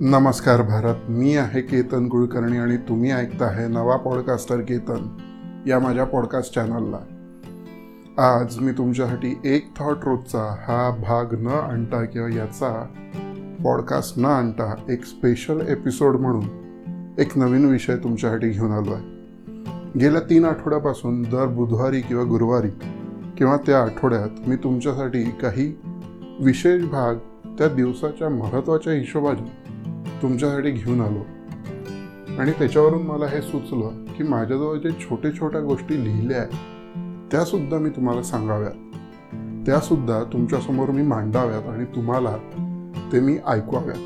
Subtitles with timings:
[0.00, 5.16] नमस्कार भारत मी आहे केतन कुलकर्णी आणि तुम्ही ऐकता आहे नवा पॉडकास्टर केतन
[5.66, 6.96] या माझ्या पॉडकास्ट चॅनलला.
[8.22, 12.86] आज मी तुमच्यासाठी एक थॉट रोजचा हा भाग न आणता किंवा याचा
[13.64, 16.44] पॉडकास्ट न आणता एक स्पेशल एपिसोड म्हणून
[17.18, 19.04] एक नवीन विषय तुमच्यासाठी घेऊन आलो आहे
[20.00, 22.70] गेल्या तीन आठवड्यापासून दर बुधवारी किंवा गुरुवारी
[23.38, 25.80] किंवा त्या आठवड्यात मी तुमच्यासाठी काही
[26.40, 27.14] विशेष भाग
[27.58, 29.61] त्या दिवसाच्या महत्त्वाच्या हिशोबाने
[30.22, 31.20] तुमच्यासाठी घेऊन आलो.
[32.40, 36.50] आणि त्याच्यावरून मला हे सुचलं की माझ्याजवळ जे छोटे छोट्या गोष्टी लिहिल्या आहेत
[37.32, 38.72] त्यासुद्धा मी तुम्हाला सांगाव्यात.
[39.66, 42.36] त्यासुद्धा तुमच्यासमोर मी मांडाव्यात आणि तुम्हाला
[43.12, 43.96] ते मी ऐकवाव्यात.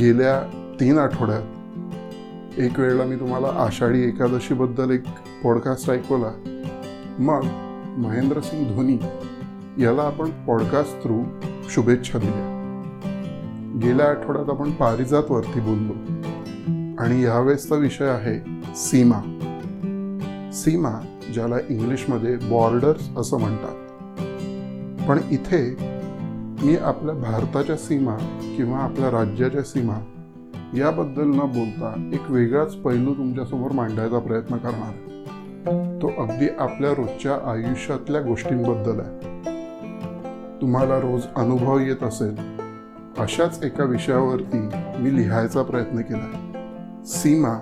[0.00, 0.40] गेल्या
[0.80, 1.42] तीन आठवड्यात
[2.58, 5.02] एक वेळेला मी तुम्हाला आषाढी एकादशीबद्दल एक
[5.44, 6.60] पॉडकास्ट ऐकवला.
[7.18, 7.40] मग
[7.98, 8.98] महेंद्रसिंग धोनी
[9.82, 11.22] याला आपण पॉडकास्ट थ्रू
[11.70, 12.53] शुभेच्छा दिल्या.
[13.82, 15.92] गेल्या आठवड्यात आपण पारिजातवरती बोललो.
[16.98, 19.20] आणि यावेळेसचा विषय आहे सीमा.
[20.52, 21.00] सीमा
[21.34, 23.74] ज्याला इंग्लिशमध्ये बॉर्डर्स असं म्हणतात.
[25.08, 25.76] पण इथे
[26.62, 28.16] मी आपल्या भारताच्या सीमा
[28.56, 29.96] किंवा आपल्या राज्याच्या सीमा
[30.74, 35.24] याबद्दल न बोलता एक वेगळाच पैलू तुमच्यासमोर मांडायचा प्रयत्न करणार आहे.
[36.02, 39.34] तो अगदी आपल्या रोजच्या आयुष्यातल्या गोष्टींबद्दल आहे.
[40.60, 42.53] तुम्हाला रोज अनुभव येत असेल
[43.18, 44.58] अशाच एका विषयावरती
[44.98, 46.30] मी लिहायचा प्रयत्न केला.
[47.06, 47.52] सीमा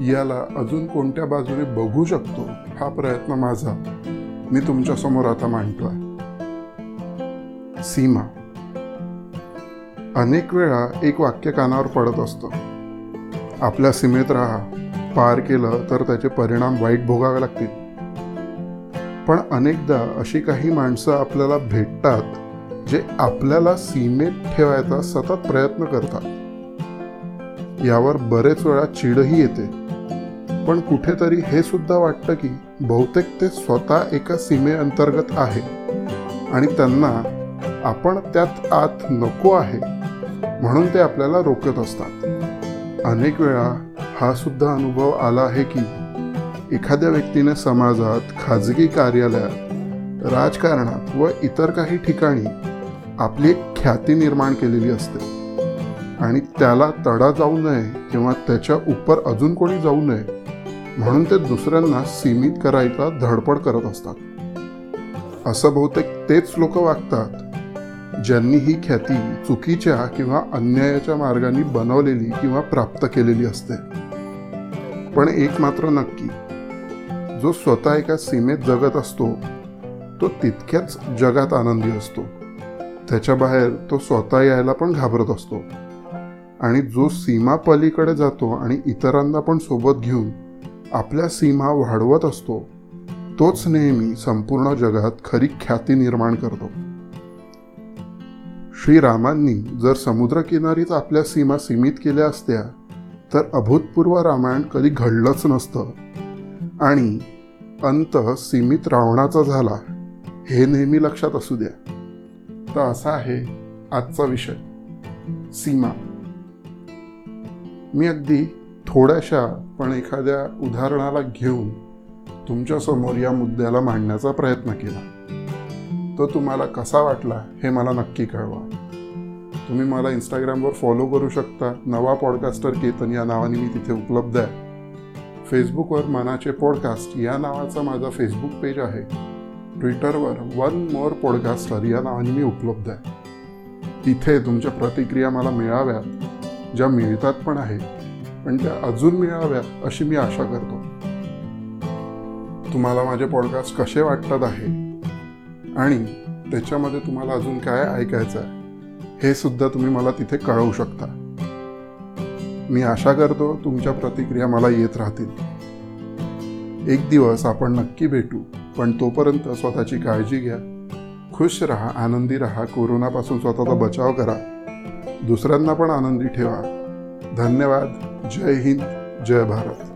[0.00, 2.42] याला अजून कोणत्या बाजूने बघू शकतो
[2.80, 3.72] हा प्रयत्न माझा
[4.52, 5.94] मी तुमच्यासमोर आता मांडतोय
[7.82, 8.20] सीमा
[10.16, 12.48] अनेक वेळा एक वाक्य कानावर पडत असतं.
[13.60, 14.58] आपल्या सीमेत राहा
[15.16, 17.88] पार केलं तर त्याचे परिणाम वाईट भोगावे लागतील.
[19.24, 22.22] पण अनेकदा अशी काही माणसं आपल्याला भेटतात
[22.88, 26.20] जे आपल्याला सीमेत ठेवायचा सतत प्रयत्न करतात.
[27.86, 29.88] यावर बरेच वेळा चिडही येते.
[30.64, 32.48] पण कुठेतरी हे सुद्धा वाटतं की
[32.80, 35.60] बहुतेक ते स्वतः एका सीमेअंतर्गत आहे.
[36.52, 37.22] आणि त्यांना
[37.84, 39.78] आपण त्यात आत नको आहे
[40.62, 42.24] म्हणून ते आपल्याला रोखत असतात.
[43.04, 43.90] अनेक वेळा
[44.20, 45.80] हा सुद्धा अनुभव आला आहे की
[46.72, 49.68] एखाद्या व्यक्तीने समाजात खाजगी कार्यालयात
[50.32, 52.44] राजकारणात व इतर काही ठिकाणी
[53.18, 55.18] आपली एक ख्याती निर्माण केलेली असते.
[56.20, 60.44] आणि त्याला तडा जाऊ नये किंवा त्याच्या उपर अजून कोणी जाऊ नये
[60.98, 64.14] म्हणून ते दुसऱ्यांना सीमित करायचा धडपड करत असतात.
[65.46, 67.30] असं बहुतेक तेच लोक वागतात
[68.24, 69.14] ज्यांनी ही ख्याती
[69.48, 73.74] चुकीच्या किंवा अन्यायाच्या मार्गाने बनवलेली किंवा प्राप्त केलेली असते.
[75.10, 76.28] पण एक मात्र नक्की
[77.42, 79.38] जो स्वतः एका सीमेत जगत असतो
[80.20, 82.20] तो तितक्याच जगात आनंदी असतो.
[83.10, 85.56] त्याच्या बाहेर तो स्वतः यायला पण घाबरत असतो.
[86.60, 90.30] आणि जो सीमा पलीकडे जातो आणि इतरांना पण सोबत घेऊन
[90.92, 92.68] आपल्या सीमा वाढवत असतो
[93.38, 96.68] तोच नेहमी संपूर्ण जगात खरी ख्याती निर्माण करतो.
[98.74, 102.62] श्रीरामांनी जर समुद्रकिनारीच आपल्या सीमा सीमित केल्या असत्या
[103.34, 105.90] तर अभूतपूर्व रामायण कधी घडलंच नसतं.
[106.80, 107.18] आणि
[107.82, 109.76] अंत सीमित रावणाचा झाला
[110.50, 111.87] हे नेहमी लक्षात असू द्या.
[112.74, 113.58] तर असा आहे
[113.92, 114.52] आजचा विषय.
[115.52, 115.88] सीमा.
[117.94, 118.54] मी अगदी
[118.86, 121.70] थोड्याशा पण एखाद्या उदाहरणाला घेऊन
[122.48, 125.00] तुमच्यासमोर या मुद्द्याला मांडण्याचा प्रयत्न केला.
[126.18, 128.68] तो तुम्हाला कसा वाटला हे मला नक्की कळवा.
[129.68, 131.74] तुम्ही मला इंस्टाग्रामवर फॉलो करू शकता.
[131.86, 134.68] नवा पॉडकास्टर केतन या नावाने मी तिथे उपलब्ध आहे.
[135.46, 139.28] फेसबुकवर मनाचे पॉडकास्ट या नावाचा माझा फेसबुक पेज आहे.
[139.80, 143.10] ट्विटरवर वन मोर पॉडकास्टर या नावाने मी उपलब्ध आहे.
[144.06, 146.02] तिथे तुमच्या प्रतिक्रिया मला मिळाव्यात
[146.76, 147.80] ज्या मिळतात पण आहेत
[148.46, 150.82] पण त्या अजून मिळाव्यात अशी मी आशा करतो.
[152.72, 154.66] तुम्हाला माझे पॉडकास्ट कसे वाटतात आहे?
[155.76, 156.04] आणि
[156.50, 158.58] त्याच्यामध्ये तुम्हाला अजून काय ऐकायचं आहे?
[159.22, 161.34] हे सुद्धा तुम्ही मला तिथे कळवू शकता.
[162.70, 165.47] मी आशा करतो तुमच्या प्रतिक्रिया मला येत राहतील.
[166.88, 168.42] एक दिवस आपण नक्की भेटू
[168.78, 170.88] पण तोपर्यंत स्वतःची काळजी घ्या.
[171.34, 174.34] खुश राहा आनंदी राहा कोरोनापासून स्वतःचा बचाव करा.
[175.22, 176.84] दुसऱ्यांना पण आनंदी ठेवा.
[177.36, 177.84] धन्यवाद.
[178.30, 178.80] जय हिंद.
[179.26, 179.87] जय भारत.